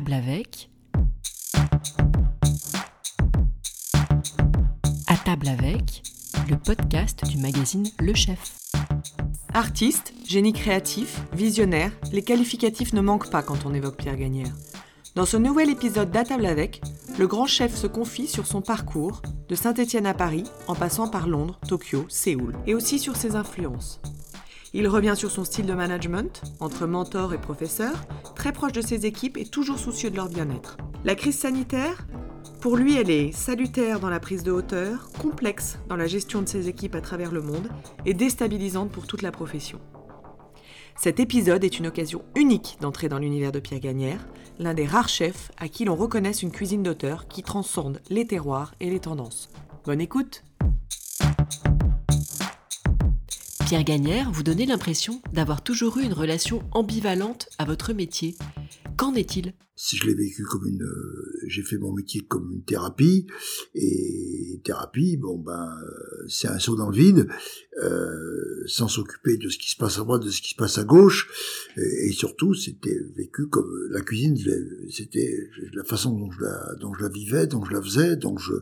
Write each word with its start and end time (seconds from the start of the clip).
table 0.00 0.14
avec. 0.14 0.70
À 5.06 5.16
table 5.26 5.48
avec, 5.48 6.02
le 6.48 6.56
podcast 6.56 7.22
du 7.28 7.36
magazine 7.36 7.86
Le 7.98 8.14
Chef. 8.14 8.56
Artiste, 9.52 10.14
génie 10.26 10.54
créatif, 10.54 11.20
visionnaire, 11.34 11.92
les 12.12 12.22
qualificatifs 12.22 12.94
ne 12.94 13.02
manquent 13.02 13.28
pas 13.28 13.42
quand 13.42 13.66
on 13.66 13.74
évoque 13.74 13.98
Pierre 13.98 14.16
Gagnère. 14.16 14.54
Dans 15.16 15.26
ce 15.26 15.36
nouvel 15.36 15.68
épisode 15.68 16.10
d'À 16.10 16.24
table 16.24 16.46
avec, 16.46 16.80
le 17.18 17.26
grand 17.26 17.46
chef 17.46 17.76
se 17.76 17.86
confie 17.86 18.26
sur 18.26 18.46
son 18.46 18.62
parcours, 18.62 19.20
de 19.50 19.54
Saint-Étienne 19.54 20.06
à 20.06 20.14
Paris, 20.14 20.44
en 20.66 20.74
passant 20.74 21.08
par 21.08 21.28
Londres, 21.28 21.60
Tokyo, 21.68 22.06
Séoul, 22.08 22.54
et 22.66 22.74
aussi 22.74 22.98
sur 22.98 23.16
ses 23.16 23.36
influences. 23.36 24.00
Il 24.72 24.86
revient 24.86 25.14
sur 25.16 25.32
son 25.32 25.44
style 25.44 25.66
de 25.66 25.74
management, 25.74 26.42
entre 26.60 26.86
mentor 26.86 27.34
et 27.34 27.40
professeur, 27.40 28.04
très 28.36 28.52
proche 28.52 28.70
de 28.70 28.80
ses 28.80 29.04
équipes 29.04 29.36
et 29.36 29.44
toujours 29.44 29.80
soucieux 29.80 30.10
de 30.10 30.16
leur 30.16 30.28
bien-être. 30.28 30.76
La 31.04 31.16
crise 31.16 31.38
sanitaire 31.38 32.06
Pour 32.60 32.76
lui, 32.76 32.96
elle 32.96 33.10
est 33.10 33.32
salutaire 33.32 33.98
dans 33.98 34.10
la 34.10 34.20
prise 34.20 34.44
de 34.44 34.52
hauteur, 34.52 35.10
complexe 35.20 35.80
dans 35.88 35.96
la 35.96 36.06
gestion 36.06 36.40
de 36.40 36.48
ses 36.48 36.68
équipes 36.68 36.94
à 36.94 37.00
travers 37.00 37.32
le 37.32 37.42
monde 37.42 37.68
et 38.06 38.14
déstabilisante 38.14 38.92
pour 38.92 39.08
toute 39.08 39.22
la 39.22 39.32
profession. 39.32 39.80
Cet 40.96 41.18
épisode 41.18 41.64
est 41.64 41.78
une 41.78 41.88
occasion 41.88 42.22
unique 42.36 42.76
d'entrer 42.80 43.08
dans 43.08 43.18
l'univers 43.18 43.52
de 43.52 43.58
Pierre 43.58 43.80
Gagnère, 43.80 44.28
l'un 44.60 44.74
des 44.74 44.86
rares 44.86 45.08
chefs 45.08 45.50
à 45.56 45.66
qui 45.66 45.84
l'on 45.84 45.96
reconnaisse 45.96 46.42
une 46.42 46.52
cuisine 46.52 46.84
d'auteur 46.84 47.26
qui 47.26 47.42
transcende 47.42 48.00
les 48.08 48.26
terroirs 48.26 48.74
et 48.78 48.90
les 48.90 49.00
tendances. 49.00 49.48
Bonne 49.84 50.00
écoute 50.00 50.44
Pierre 53.70 53.84
Gagnère, 53.84 54.32
vous 54.32 54.42
donnez 54.42 54.66
l'impression 54.66 55.22
d'avoir 55.32 55.62
toujours 55.62 55.98
eu 55.98 56.02
une 56.02 56.12
relation 56.12 56.60
ambivalente 56.72 57.48
à 57.56 57.64
votre 57.64 57.92
métier. 57.92 58.34
Qu'en 58.96 59.14
est-il? 59.14 59.54
Si 59.82 59.96
je 59.96 60.06
l'ai 60.06 60.14
vécu 60.14 60.44
comme 60.44 60.66
une, 60.66 60.82
euh, 60.82 61.38
j'ai 61.46 61.62
fait 61.62 61.78
mon 61.78 61.90
métier 61.90 62.20
comme 62.20 62.52
une 62.52 62.62
thérapie 62.62 63.26
et 63.74 64.60
thérapie, 64.62 65.16
bon 65.16 65.38
ben, 65.38 65.74
euh, 65.82 66.26
c'est 66.28 66.48
un 66.48 66.58
saut 66.58 66.76
dans 66.76 66.90
le 66.90 66.94
vide, 66.94 67.26
euh, 67.82 68.62
sans 68.66 68.88
s'occuper 68.88 69.38
de 69.38 69.48
ce 69.48 69.56
qui 69.56 69.70
se 69.70 69.76
passe 69.76 69.96
à 69.96 70.02
droite, 70.02 70.22
de 70.22 70.28
ce 70.28 70.42
qui 70.42 70.50
se 70.50 70.54
passe 70.54 70.76
à 70.76 70.84
gauche, 70.84 71.30
et, 71.78 72.12
surtout 72.12 72.52
c'était 72.52 73.00
vécu 73.16 73.46
comme 73.46 73.70
la 73.90 74.02
cuisine, 74.02 74.36
c'était 74.90 75.48
la 75.72 75.84
façon 75.84 76.12
dont 76.12 76.30
je 76.30 76.42
la, 76.42 76.74
dont 76.78 76.92
je 76.92 77.02
la 77.02 77.08
vivais, 77.08 77.46
dont 77.46 77.64
je 77.64 77.72
la 77.72 77.80
faisais, 77.80 78.16
dont 78.16 78.36
je, 78.36 78.52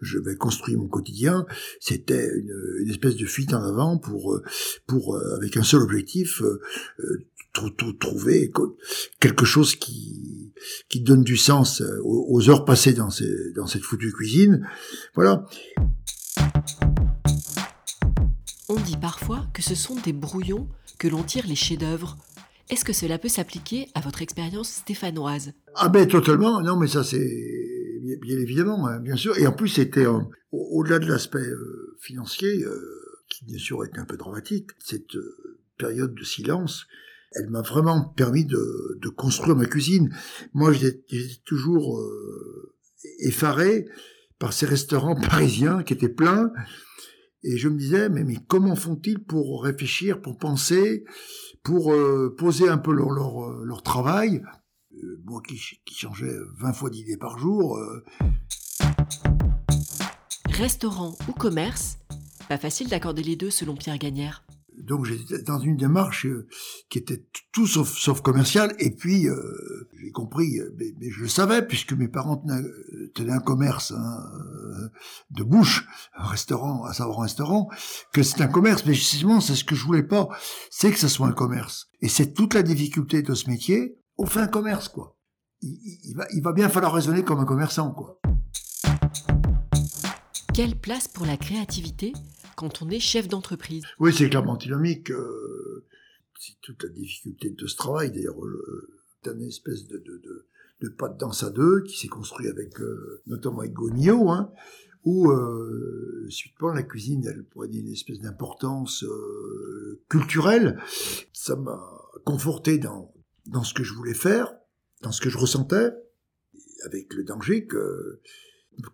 je 0.00 0.18
vais 0.18 0.36
construire 0.36 0.78
mon 0.78 0.88
quotidien, 0.88 1.44
c'était 1.80 2.30
une, 2.34 2.78
une 2.80 2.88
espèce 2.88 3.16
de 3.16 3.26
fuite 3.26 3.52
en 3.52 3.62
avant 3.62 3.98
pour, 3.98 4.40
pour 4.86 5.18
avec 5.36 5.54
un 5.58 5.64
seul 5.64 5.82
objectif. 5.82 6.40
Euh, 6.40 7.26
trouver 8.00 8.50
quelque 9.20 9.44
chose 9.44 9.76
qui 9.76 10.52
qui 10.88 11.00
donne 11.00 11.24
du 11.24 11.36
sens 11.36 11.80
euh, 11.80 12.00
aux, 12.04 12.48
heures 12.50 12.64
passées 12.64 12.92
dans, 12.92 13.10
ces, 13.10 13.52
dans 13.54 13.66
cette 13.66 13.82
foutue 13.82 14.12
cuisine. 14.12 14.66
Voilà. 15.14 15.46
On 18.68 18.76
dit 18.76 18.96
parfois 18.96 19.46
que 19.52 19.62
ce 19.62 19.74
sont 19.74 19.96
des 19.96 20.12
brouillons 20.12 20.68
que 20.98 21.08
l'on 21.08 21.22
tire 21.22 21.46
les 21.46 21.54
chefs-d'œuvre. 21.54 22.16
Est-ce 22.70 22.84
que 22.84 22.92
cela 22.92 23.18
peut 23.18 23.28
s'appliquer 23.28 23.88
à 23.94 24.00
votre 24.00 24.22
expérience 24.22 24.70
stéphanoise? 24.70 25.52
Ah 25.74 25.88
ben 25.88 26.06
totalement, 26.06 26.60
non 26.62 26.76
mais 26.76 26.86
ça 26.86 27.04
c'est 27.04 27.28
bien 28.20 28.38
évidemment, 28.38 28.86
hein, 28.86 29.00
bien 29.00 29.16
sûr. 29.16 29.36
Et 29.38 29.46
en 29.46 29.52
plus 29.52 29.68
c'était 29.68 30.06
euh, 30.06 30.20
au-delà 30.52 30.98
de 30.98 31.06
l'aspect 31.06 31.38
euh, 31.38 31.96
financier, 32.00 32.64
qui 33.28 33.44
bien 33.44 33.58
sûr 33.58 33.84
est 33.84 33.98
un 33.98 34.04
peu 34.04 34.16
dramatique, 34.16 34.70
cette 34.78 35.16
période 35.76 36.14
de 36.14 36.24
silence 36.24 36.86
elle 37.34 37.50
m'a 37.50 37.62
vraiment 37.62 38.04
permis 38.04 38.44
de, 38.44 39.08
construire 39.16 39.56
ma 39.56 39.66
cuisine. 39.66 40.14
Moi, 40.54 40.72
j'étais 40.72 41.26
toujours 41.44 41.98
euh, 41.98 42.74
effaré 43.20 43.86
par 44.38 44.52
ces 44.52 44.66
restaurants 44.66 45.14
parisiens 45.20 45.82
qui 45.82 45.92
étaient 45.92 46.08
pleins. 46.08 46.50
Et 47.44 47.56
je 47.56 47.68
me 47.68 47.76
disais, 47.76 48.08
mais, 48.08 48.24
mais 48.24 48.36
comment 48.46 48.76
font-ils 48.76 49.18
pour 49.18 49.64
réfléchir, 49.64 50.20
pour 50.20 50.38
penser, 50.38 51.04
pour 51.62 51.92
euh, 51.92 52.34
poser 52.38 52.68
un 52.68 52.78
peu 52.78 52.92
leur, 52.92 53.10
leur, 53.10 53.44
euh, 53.44 53.80
travail? 53.84 54.42
Moi 55.24 55.40
qui, 55.46 55.58
qui 55.84 55.94
changeais 55.94 56.32
20 56.60 56.72
fois 56.74 56.90
d'idées 56.90 57.16
par 57.16 57.38
jour. 57.38 57.78
Restaurant 60.50 61.16
ou 61.28 61.32
commerce, 61.32 61.98
pas 62.48 62.58
facile 62.58 62.88
d'accorder 62.88 63.22
les 63.22 63.34
deux 63.34 63.50
selon 63.50 63.74
Pierre 63.74 63.98
Gagnère 63.98 64.44
donc 64.78 65.04
j'étais 65.04 65.42
dans 65.42 65.58
une 65.58 65.76
démarche 65.76 66.26
euh, 66.26 66.46
qui 66.88 66.98
était 66.98 67.24
tout 67.52 67.66
sauf, 67.66 68.20
commerciale. 68.22 68.74
Et 68.78 68.90
puis 68.90 69.28
euh, 69.28 69.88
j'ai 70.00 70.10
compris, 70.10 70.58
euh, 70.58 70.74
mais, 70.78 71.10
je 71.10 71.20
le 71.20 71.28
savais 71.28 71.66
puisque 71.66 71.92
mes 71.92 72.08
parents 72.08 72.42
tenaient, 73.14 73.32
un 73.32 73.40
commerce 73.40 73.92
hein, 73.92 74.30
de 75.30 75.42
bouche, 75.42 75.86
un 76.16 76.26
restaurant, 76.26 76.84
à 76.84 76.92
savoir 76.92 77.20
un 77.20 77.22
restaurant, 77.22 77.68
que 78.12 78.22
c'est 78.22 78.40
un 78.40 78.48
commerce. 78.48 78.84
Mais 78.86 78.94
justement, 78.94 79.40
c'est 79.40 79.54
ce 79.54 79.64
que 79.64 79.74
je 79.74 79.84
voulais 79.84 80.02
pas, 80.02 80.28
c'est 80.70 80.90
que 80.90 80.98
ce 80.98 81.08
soit 81.08 81.26
un 81.26 81.32
commerce. 81.32 81.88
Et 82.00 82.08
c'est 82.08 82.32
toute 82.32 82.54
la 82.54 82.62
difficulté 82.62 83.22
de 83.22 83.34
ce 83.34 83.48
métier. 83.48 83.98
On 84.18 84.26
fait 84.26 84.40
un 84.40 84.48
commerce, 84.48 84.88
quoi. 84.88 85.16
Il 85.62 86.42
va 86.42 86.52
bien 86.52 86.68
falloir 86.68 86.92
raisonner 86.92 87.22
comme 87.22 87.38
un 87.38 87.44
commerçant, 87.44 87.92
quoi. 87.92 88.20
Quelle 90.52 90.76
place 90.76 91.08
pour 91.08 91.24
la 91.24 91.38
créativité? 91.38 92.12
Quand 92.56 92.82
on 92.82 92.90
est 92.90 93.00
chef 93.00 93.28
d'entreprise 93.28 93.84
Oui, 93.98 94.12
c'est 94.12 94.28
clairement 94.28 94.56
dynamique. 94.56 95.10
Euh, 95.10 95.86
c'est 96.38 96.60
toute 96.60 96.82
la 96.82 96.88
difficulté 96.88 97.50
de 97.50 97.66
ce 97.66 97.76
travail. 97.76 98.10
D'ailleurs, 98.10 98.36
c'est 99.22 99.30
une 99.30 99.42
espèce 99.42 99.86
de, 99.86 99.98
de, 99.98 100.18
de, 100.18 100.46
de, 100.80 100.88
pas 100.88 101.08
de 101.08 101.16
danse 101.18 101.44
à 101.44 101.50
deux 101.50 101.82
qui 101.82 101.98
s'est 101.98 102.08
construit 102.08 102.48
avec, 102.48 102.80
euh, 102.80 103.22
notamment 103.26 103.60
avec 103.60 103.72
Gonio, 103.72 104.28
hein, 104.30 104.52
où, 105.04 105.30
euh, 105.30 106.26
suitement, 106.28 106.72
la 106.72 106.82
cuisine, 106.82 107.24
elle 107.26 107.44
prenait 107.44 107.78
une 107.78 107.92
espèce 107.92 108.20
d'importance 108.20 109.04
euh, 109.04 110.02
culturelle. 110.08 110.80
Ça 111.32 111.56
m'a 111.56 111.80
conforté 112.24 112.78
dans, 112.78 113.12
dans 113.46 113.64
ce 113.64 113.74
que 113.74 113.84
je 113.84 113.94
voulais 113.94 114.14
faire, 114.14 114.52
dans 115.02 115.12
ce 115.12 115.20
que 115.20 115.30
je 115.30 115.38
ressentais, 115.38 115.90
avec 116.84 117.12
le 117.14 117.24
danger 117.24 117.66
que 117.66 118.20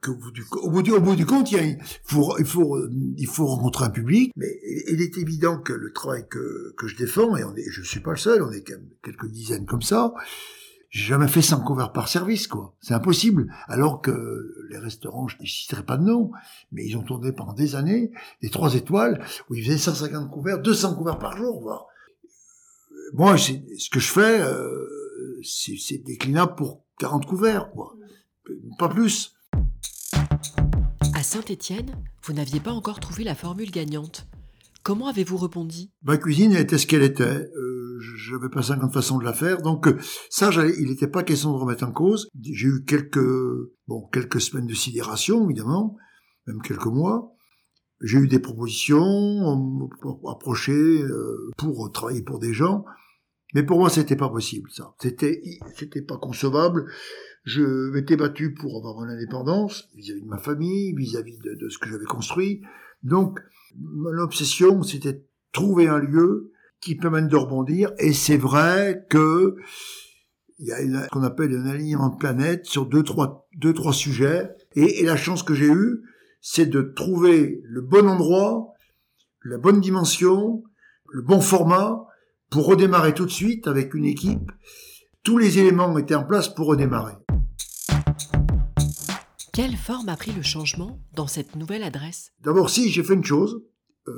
au, 0.08 0.14
bout 0.14 0.30
du, 0.32 1.24
compte, 1.26 1.52
il, 1.52 1.78
faut, 2.04 3.46
rencontrer 3.46 3.84
un 3.84 3.90
public, 3.90 4.32
mais 4.36 4.60
il 4.88 5.00
est 5.00 5.16
évident 5.18 5.58
que 5.58 5.72
le 5.72 5.92
travail 5.92 6.26
que, 6.28 6.74
je 6.86 6.96
défends, 6.96 7.36
et 7.36 7.42
je 7.70 7.82
suis 7.82 8.00
pas 8.00 8.10
le 8.10 8.16
seul, 8.16 8.42
on 8.42 8.50
est 8.50 8.64
quelques 9.02 9.28
dizaines 9.28 9.66
comme 9.66 9.82
ça, 9.82 10.12
j'ai 10.90 11.04
jamais 11.04 11.28
fait 11.28 11.42
100 11.42 11.64
couverts 11.64 11.92
par 11.92 12.08
service, 12.08 12.46
quoi. 12.46 12.74
C'est 12.80 12.94
impossible. 12.94 13.52
Alors 13.66 14.00
que 14.00 14.54
les 14.70 14.78
restaurants, 14.78 15.28
je 15.28 15.36
ne 15.40 15.46
citerai 15.46 15.84
pas 15.84 15.98
de 15.98 16.04
nom, 16.04 16.30
mais 16.72 16.86
ils 16.86 16.96
ont 16.96 17.02
tourné 17.02 17.32
pendant 17.32 17.52
des 17.52 17.74
années, 17.74 18.10
des 18.40 18.48
trois 18.48 18.74
étoiles, 18.74 19.22
où 19.48 19.54
ils 19.54 19.64
faisaient 19.64 19.78
150 19.78 20.30
couverts, 20.30 20.60
200 20.60 20.96
couverts 20.96 21.18
par 21.18 21.36
jour, 21.36 21.60
voire. 21.60 21.86
Moi, 23.12 23.36
ce 23.36 23.90
que 23.90 24.00
je 24.00 24.10
fais, 24.10 24.40
euh, 24.40 25.40
c'est 25.42 25.98
déclinable 25.98 26.54
pour 26.54 26.84
40 26.98 27.26
couverts, 27.26 27.70
quoi. 27.72 27.94
Pas 28.78 28.88
plus. 28.88 29.34
À 31.18 31.24
Saint-Étienne, 31.24 31.96
vous 32.22 32.32
n'aviez 32.32 32.60
pas 32.60 32.70
encore 32.70 33.00
trouvé 33.00 33.24
la 33.24 33.34
formule 33.34 33.72
gagnante. 33.72 34.28
Comment 34.84 35.08
avez-vous 35.08 35.36
rebondi? 35.36 35.90
Ma 36.04 36.16
cuisine 36.16 36.52
était 36.52 36.78
ce 36.78 36.86
qu'elle 36.86 37.02
était. 37.02 37.24
Euh, 37.24 37.98
J'avais 37.98 38.48
pas 38.48 38.62
50 38.62 38.92
façons 38.92 39.18
de 39.18 39.24
la 39.24 39.32
faire, 39.32 39.60
donc 39.60 39.88
euh, 39.88 39.98
ça, 40.30 40.50
il 40.78 40.86
n'était 40.86 41.08
pas 41.08 41.24
question 41.24 41.50
de 41.50 41.56
remettre 41.56 41.84
en 41.84 41.90
cause. 41.90 42.28
J'ai 42.40 42.68
eu 42.68 42.84
quelques, 42.84 43.18
bon, 43.88 44.06
quelques 44.12 44.40
semaines 44.40 44.68
de 44.68 44.74
sidération, 44.74 45.42
évidemment, 45.50 45.96
même 46.46 46.62
quelques 46.62 46.86
mois. 46.86 47.32
J'ai 48.00 48.18
eu 48.18 48.28
des 48.28 48.38
propositions, 48.38 49.90
approchées 50.30 51.02
euh, 51.02 51.50
pour 51.58 51.90
travailler 51.90 52.22
pour 52.22 52.38
des 52.38 52.52
gens, 52.52 52.84
mais 53.54 53.64
pour 53.64 53.80
moi, 53.80 53.90
c'était 53.90 54.14
pas 54.14 54.28
possible, 54.28 54.70
ça. 54.70 54.94
C'était, 55.00 55.42
c'était 55.74 56.02
pas 56.02 56.18
concevable. 56.18 56.86
Je 57.44 57.90
m'étais 57.90 58.16
battu 58.16 58.52
pour 58.52 58.76
avoir 58.76 58.96
mon 58.96 59.08
indépendance 59.08 59.88
vis-à-vis 59.94 60.22
de 60.22 60.28
ma 60.28 60.38
famille, 60.38 60.94
vis-à-vis 60.94 61.38
de, 61.38 61.68
ce 61.68 61.78
que 61.78 61.88
j'avais 61.88 62.04
construit. 62.04 62.62
Donc, 63.02 63.40
mon 63.76 64.18
obsession, 64.18 64.82
c'était 64.82 65.24
trouver 65.52 65.88
un 65.88 65.98
lieu 65.98 66.52
qui 66.80 66.94
permette 66.94 67.28
de 67.28 67.36
rebondir. 67.36 67.92
Et 67.98 68.12
c'est 68.12 68.36
vrai 68.36 69.06
que 69.08 69.56
il 70.58 70.66
y 70.66 70.72
a 70.72 71.04
ce 71.04 71.08
qu'on 71.10 71.22
appelle 71.22 71.54
un 71.54 71.66
alignement 71.66 72.08
de 72.08 72.16
planète 72.16 72.66
sur 72.66 72.86
deux, 72.86 73.04
trois, 73.04 73.48
deux, 73.56 73.72
trois 73.72 73.92
sujets. 73.92 74.50
Et, 74.74 75.00
et 75.00 75.04
la 75.04 75.16
chance 75.16 75.42
que 75.42 75.54
j'ai 75.54 75.68
eue, 75.68 76.02
c'est 76.40 76.66
de 76.66 76.82
trouver 76.82 77.60
le 77.64 77.80
bon 77.80 78.08
endroit, 78.08 78.72
la 79.44 79.58
bonne 79.58 79.80
dimension, 79.80 80.64
le 81.10 81.22
bon 81.22 81.40
format 81.40 82.06
pour 82.50 82.66
redémarrer 82.66 83.14
tout 83.14 83.26
de 83.26 83.30
suite 83.30 83.66
avec 83.66 83.94
une 83.94 84.04
équipe. 84.04 84.50
Tous 85.22 85.38
les 85.38 85.58
éléments 85.58 85.96
étaient 85.98 86.14
en 86.14 86.24
place 86.24 86.48
pour 86.48 86.66
redémarrer. 86.66 87.14
Quelle 89.58 89.76
forme 89.76 90.08
a 90.08 90.16
pris 90.16 90.30
le 90.30 90.42
changement 90.42 91.00
dans 91.14 91.26
cette 91.26 91.56
nouvelle 91.56 91.82
adresse? 91.82 92.30
D'abord, 92.44 92.70
si, 92.70 92.92
j'ai 92.92 93.02
fait 93.02 93.14
une 93.14 93.24
chose, 93.24 93.60
euh, 94.06 94.12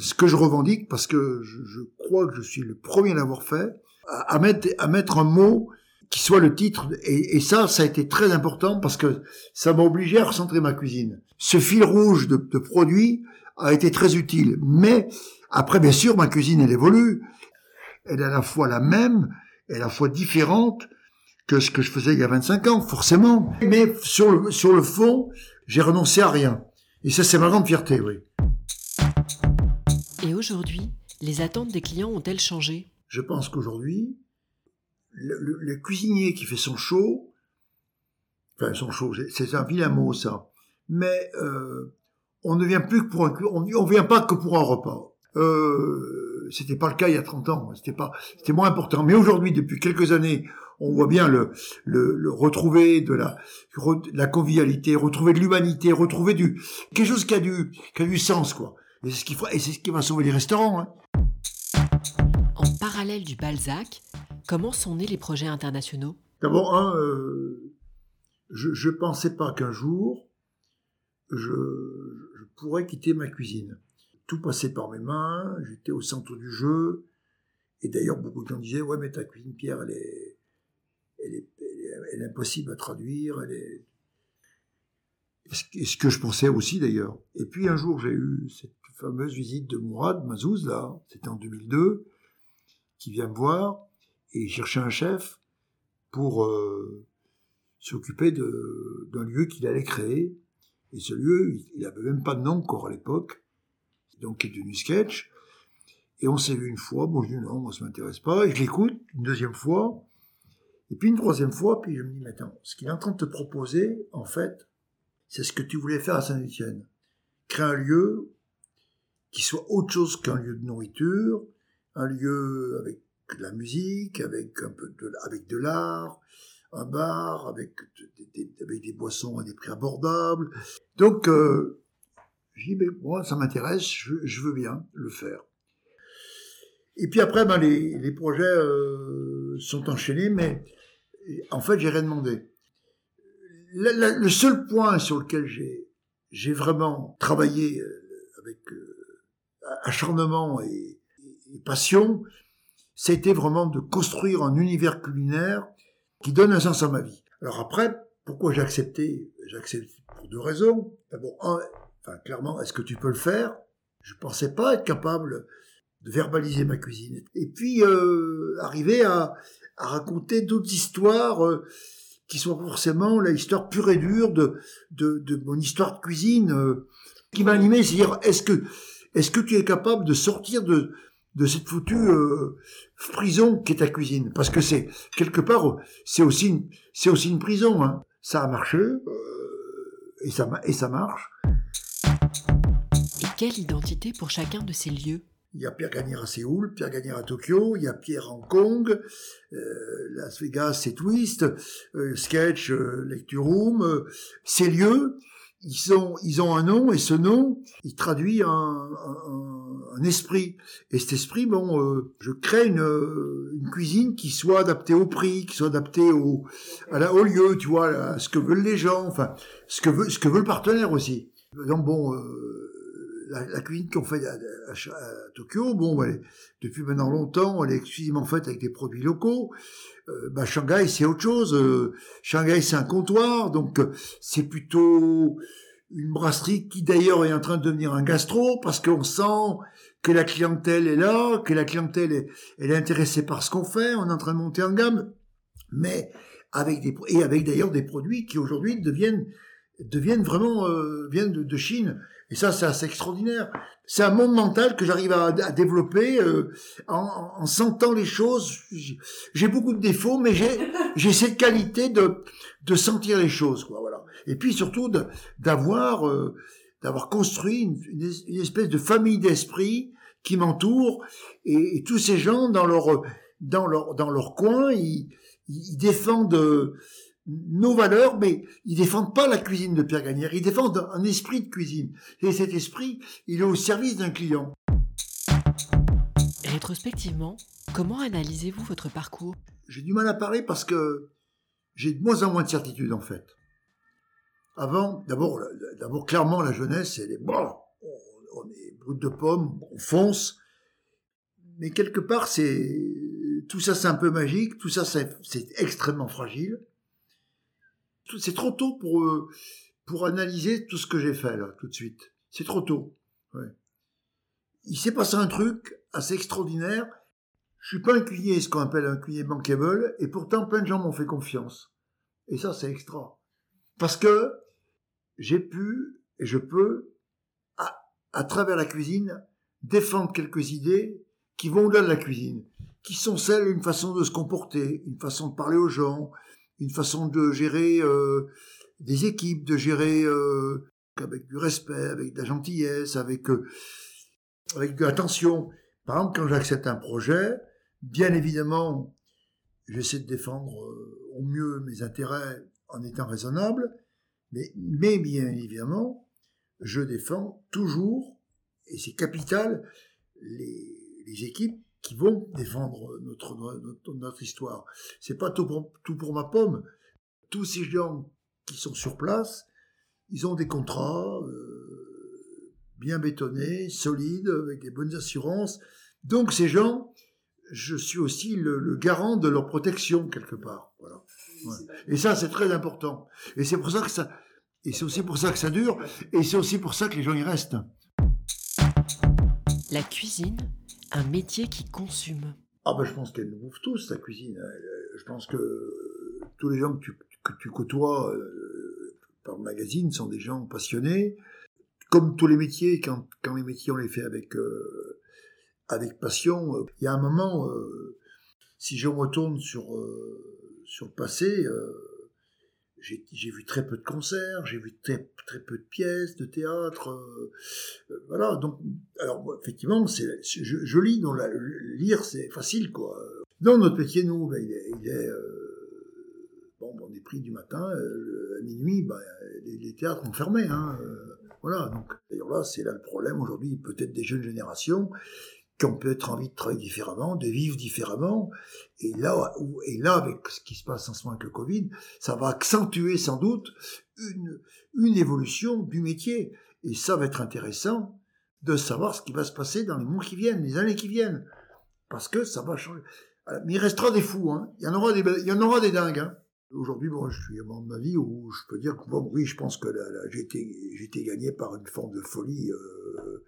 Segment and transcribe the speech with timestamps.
[0.00, 3.42] ce que je revendique, parce que je, crois que je suis le premier à l'avoir
[3.42, 3.74] fait,
[4.06, 5.68] à, mettre, un mot
[6.10, 6.90] qui soit le titre.
[7.02, 10.74] Et, ça, ça a été très important parce que ça m'a obligé à recentrer ma
[10.74, 11.22] cuisine.
[11.38, 13.24] Ce fil rouge de, de produits
[13.56, 14.58] a été très utile.
[14.62, 15.08] Mais
[15.50, 17.22] après, bien sûr, ma cuisine, elle évolue.
[18.04, 19.28] Elle est à la fois la même
[19.70, 20.88] et à la fois différente
[21.48, 23.52] que ce que je faisais il y a 25 ans, forcément.
[23.62, 25.30] Mais sur le, sur le fond,
[25.66, 26.62] j'ai renoncé à rien.
[27.02, 28.18] Et ça, c'est ma grande fierté, oui.
[30.22, 30.90] Et aujourd'hui,
[31.22, 32.92] les attentes des clients ont-elles changé?
[33.08, 34.18] Je pense qu'aujourd'hui,
[35.12, 37.32] le, le, cuisinier qui fait son show,
[38.60, 40.50] enfin son show, c'est un vilain mot ça,
[40.90, 41.94] mais euh,
[42.44, 45.14] on ne vient plus que pour un, on, on vient pas que pour un repas.
[45.36, 49.02] Euh, c'était pas le cas il y a 30 ans, c'était pas, c'était moins important.
[49.02, 50.44] Mais aujourd'hui, depuis quelques années,
[50.80, 51.50] on voit bien le,
[51.84, 53.36] le, le retrouver de la,
[54.12, 56.60] la convivialité, retrouver de l'humanité, retrouver du
[56.94, 58.74] quelque chose qui a du, qui a du sens, quoi.
[59.04, 60.80] Et c'est ce qui, et c'est ce qui va sauver les restaurants.
[60.80, 60.88] Hein.
[62.56, 64.02] En parallèle du Balzac,
[64.48, 66.16] comment sont nés les projets internationaux?
[66.42, 67.74] D'abord, un, euh,
[68.50, 70.28] je, je pensais pas qu'un jour
[71.30, 71.52] je,
[72.38, 73.78] je pourrais quitter ma cuisine.
[74.26, 77.06] Tout passait par mes mains, j'étais au centre du jeu.
[77.82, 80.27] Et d'ailleurs, beaucoup de gens disaient, ouais, mais ta cuisine, Pierre, elle est,
[81.24, 83.84] elle est, impossible à traduire, est...
[85.50, 87.18] Ce que je pensais aussi d'ailleurs.
[87.34, 91.36] Et puis un jour, j'ai eu cette fameuse visite de Mourad Mazouz, là, c'était en
[91.36, 92.04] 2002,
[92.98, 93.86] qui vient me voir
[94.34, 95.40] et cherchait un chef
[96.10, 97.06] pour euh,
[97.78, 100.36] s'occuper d'un lieu qu'il allait créer.
[100.92, 103.42] Et ce lieu, il n'avait même pas de nom encore à l'époque,
[104.20, 105.30] donc qui est devenu sketch.
[106.20, 108.54] Et on s'est vu une fois, bon je dis non, moi ça m'intéresse pas, et
[108.54, 110.04] je l'écoute une deuxième fois,
[110.90, 113.10] et puis une troisième fois, puis je me dis, mais ce qu'il est en train
[113.10, 114.66] de te proposer, en fait,
[115.28, 116.86] c'est ce que tu voulais faire à Saint-Etienne.
[117.48, 118.32] Créer un lieu
[119.30, 121.46] qui soit autre chose qu'un lieu de nourriture,
[121.94, 123.00] un lieu avec
[123.36, 126.18] de la musique, avec un peu de, avec de l'art,
[126.72, 127.72] un bar, avec,
[128.34, 130.50] des, boissons à des prix abordables.
[130.96, 131.82] Donc, euh,
[132.54, 135.40] je dis, mais moi, ça m'intéresse, je, veux bien le faire.
[136.98, 140.64] Et puis après, ben, les, projets euh, sont enchaînés, mais
[141.50, 142.50] en fait, j'ai rien demandé.
[143.72, 145.46] Le, seul point sur lequel
[146.30, 148.02] j'ai vraiment travaillé euh,
[148.42, 148.96] avec euh,
[149.84, 150.96] acharnement et,
[151.64, 152.22] passion,
[152.94, 155.66] c'était vraiment de construire un univers culinaire
[156.22, 157.22] qui donne un sens à ma vie.
[157.40, 159.30] Alors après, pourquoi j'ai accepté?
[159.46, 160.94] J'ai accepté pour deux raisons.
[161.10, 163.56] D'abord, enfin, clairement, est-ce que tu peux le faire?
[164.02, 165.46] Je pensais pas être capable
[166.02, 167.22] de verbaliser ma cuisine.
[167.34, 169.34] Et puis, euh, arriver à,
[169.78, 171.64] à raconter d'autres histoires euh,
[172.26, 174.60] qui sont forcément la histoire pure et dure de,
[174.90, 176.88] de, de mon histoire de cuisine euh,
[177.32, 178.64] qui m'a animé, c'est dire est-ce que
[179.14, 180.92] est-ce que tu es capable de sortir de
[181.34, 182.56] de cette foutue euh,
[183.12, 184.32] prison qui est ta cuisine?
[184.34, 188.02] Parce que c'est quelque part c'est aussi c'est aussi une prison hein.
[188.20, 188.78] ça a marché
[190.22, 191.30] et ça et ça marche
[193.22, 195.22] et quelle identité pour chacun de ces lieux?
[195.54, 198.30] Il y a Pierre Gagnère à Séoul, Pierre Gagnère à Tokyo, il y a Pierre
[198.30, 199.00] Hong Kong,
[199.52, 199.56] euh,
[200.14, 201.44] Las Vegas c'est Twist,
[201.94, 203.82] euh, Sketch, euh, Lecture Room.
[203.82, 204.04] Euh,
[204.44, 205.16] ces lieux,
[205.62, 210.56] ils, sont, ils ont un nom et ce nom, il traduit un, un, un esprit.
[210.90, 215.46] Et cet esprit, bon, euh, je crée une, une, cuisine qui soit adaptée au prix,
[215.46, 216.44] qui soit adaptée au,
[216.92, 219.34] à la, au lieu, tu vois, à ce que veulent les gens, enfin,
[219.66, 221.32] ce que veut, ce que veut le partenaire aussi.
[221.66, 222.14] Donc bon
[223.28, 224.36] la, cuisine qu'on fait à,
[225.34, 226.20] Tokyo, bon, elle est,
[226.62, 229.50] depuis maintenant longtemps, elle est exclusivement faite avec des produits locaux.
[230.08, 231.54] Euh, bah, Shanghai, c'est autre chose.
[231.54, 235.38] Euh, Shanghai, c'est un comptoir, donc euh, c'est plutôt
[235.90, 239.56] une brasserie qui d'ailleurs est en train de devenir un gastro parce qu'on sent
[240.02, 242.26] que la clientèle est là, que la clientèle est,
[242.58, 243.94] elle est intéressée par ce qu'on fait.
[243.94, 245.12] On est en train de monter en gamme,
[245.72, 246.10] mais
[246.52, 249.26] avec des et avec d'ailleurs des produits qui aujourd'hui deviennent
[249.80, 253.50] deviennent vraiment euh, viennent de, de Chine et ça, c'est assez extraordinaire.
[253.86, 256.52] C'est un monde mental que j'arrive à, à, développer euh,
[256.86, 258.58] en, en, sentant les choses.
[259.32, 260.34] J'ai beaucoup de défauts, mais
[260.96, 262.22] j'ai cette qualité de,
[262.64, 263.80] de sentir les choses, quoi.
[263.80, 264.04] Voilà.
[264.26, 264.90] Et puis surtout
[265.38, 266.34] d'avoir euh,
[266.82, 267.80] d'avoir construit une,
[268.26, 269.92] une, espèce de famille d'esprit
[270.22, 271.02] qui m'entoure
[271.46, 273.02] et, et, tous ces gens dans leur
[273.40, 275.08] dans leur dans leur coin, ils,
[275.48, 276.74] ils défendent
[277.28, 281.42] nos valeurs, mais ils défendent pas la cuisine de Pierre Gagnère, ils défendent un esprit
[281.42, 281.92] de cuisine.
[282.22, 284.54] Et cet esprit, il est au service d'un client.
[286.44, 287.36] Rétrospectivement,
[287.74, 289.34] comment analysez-vous votre parcours?
[289.68, 291.10] J'ai du mal à parler parce que
[291.74, 293.36] j'ai de moins en moins de certitude en fait.
[294.56, 295.40] Avant, d'abord,
[295.78, 297.52] d'abord clairement la jeunesse, elle est bon,
[298.34, 300.38] on est brut de pomme, on fonce,
[301.58, 302.94] mais quelque part c'est
[303.48, 306.58] tout ça c'est un peu magique, tout ça c'est extrêmement fragile.
[308.18, 309.28] C'est trop tôt pour euh,
[309.84, 312.12] pour analyser tout ce que j'ai fait là tout de suite.
[312.30, 312.94] C'est trop tôt.
[314.64, 316.86] Il s'est passé un truc assez extraordinaire.
[317.60, 320.66] Je suis pas un cuisinier, ce qu'on appelle un cuisinier bankable, et pourtant plein de
[320.66, 321.72] gens m'ont fait confiance.
[322.28, 323.18] Et ça c'est extra.
[323.78, 324.32] Parce que
[325.18, 326.92] j'ai pu et je peux,
[327.56, 329.22] à, à travers la cuisine,
[329.62, 331.04] défendre quelques idées
[331.36, 332.44] qui vont au-delà de la cuisine,
[332.82, 336.10] qui sont celles d'une façon de se comporter, une façon de parler aux gens,
[336.58, 338.28] une façon de gérer euh,
[338.80, 343.46] des équipes, de gérer euh, avec du respect, avec de la gentillesse, avec euh,
[344.56, 345.50] de l'attention.
[345.84, 347.36] Par exemple, quand j'accepte un projet,
[347.82, 348.96] bien évidemment,
[349.68, 353.72] j'essaie de défendre euh, au mieux mes intérêts en étant raisonnable,
[354.32, 356.06] mais, mais bien évidemment,
[356.60, 358.18] je défends toujours,
[358.66, 359.62] et c'est capital,
[360.20, 360.74] les,
[361.24, 364.64] équipes qui vont défendre notre, notre, notre histoire.
[365.00, 366.62] C'est pas tout pour, ma pomme.
[367.30, 368.10] Tous ces gens
[368.46, 369.46] qui sont sur place,
[370.10, 375.60] ils ont des contrats euh, bien bétonnés, solides, avec des bonnes assurances.
[376.04, 376.92] Donc ces gens,
[377.50, 380.72] je suis aussi le, garant de leur protection quelque part.
[380.80, 381.02] Voilà.
[381.86, 383.08] Et ça, c'est très important.
[383.36, 384.10] Et c'est pour ça que ça,
[384.64, 385.78] et c'est aussi pour ça que ça dure,
[386.12, 387.56] et c'est aussi pour ça que les gens y restent.
[389.70, 390.36] La cuisine,
[390.92, 392.34] un métier qui consume.
[392.64, 394.38] Ah ben je pense qu'elle nous bouffe tous, la cuisine.
[394.96, 395.36] Je pense que
[396.38, 400.44] tous les gens que tu, que tu côtoies euh, par le magazine sont des gens
[400.46, 401.16] passionnés.
[401.90, 405.00] Comme tous les métiers, quand, quand les métiers on les fait avec, euh,
[405.68, 407.98] avec passion, euh, il y a un moment, euh,
[408.58, 411.46] si je retourne sur, euh, sur le passé,
[412.80, 416.90] j'ai vu très peu de concerts, j'ai vu très, très peu de pièces de théâtre,
[416.90, 417.32] euh,
[417.90, 418.36] euh, voilà.
[418.36, 418.58] Donc,
[419.00, 421.28] alors effectivement, c'est je, lis, donc la,
[421.76, 422.98] lire c'est facile quoi.
[423.40, 425.70] Dans notre métier, nous, ben, il est, il euh,
[426.60, 428.98] bon, on est pris du matin, à minuit, ben,
[429.44, 430.78] les, les, théâtres ont fermé, hein,
[431.42, 431.70] voilà.
[431.72, 434.90] Donc, d'ailleurs là, c'est là le problème aujourd'hui, peut-être des jeunes générations
[435.58, 438.30] qui ont peut-être envie de travailler différemment, de vivre différemment.
[438.78, 439.32] Et là,
[439.66, 442.28] et là, avec ce qui se passe en ce moment avec le Covid, ça va
[442.28, 443.48] accentuer sans doute
[443.98, 446.32] une, évolution du métier.
[446.62, 448.00] Et ça va être intéressant
[448.42, 450.88] de savoir ce qui va se passer dans les mois qui viennent, les années qui
[450.88, 451.24] viennent.
[451.88, 452.82] Parce que ça va changer.
[453.44, 454.52] Mais il restera des fous, hein.
[454.58, 456.16] Il y en aura des, il y en aura des dingues, hein.
[456.50, 458.88] Aujourd'hui, bon, je suis à un moment de ma vie où je peux dire que,
[458.88, 459.68] bon, oui, je pense que
[460.10, 463.24] j'ai été, j'ai été gagné par une forme de folie, euh,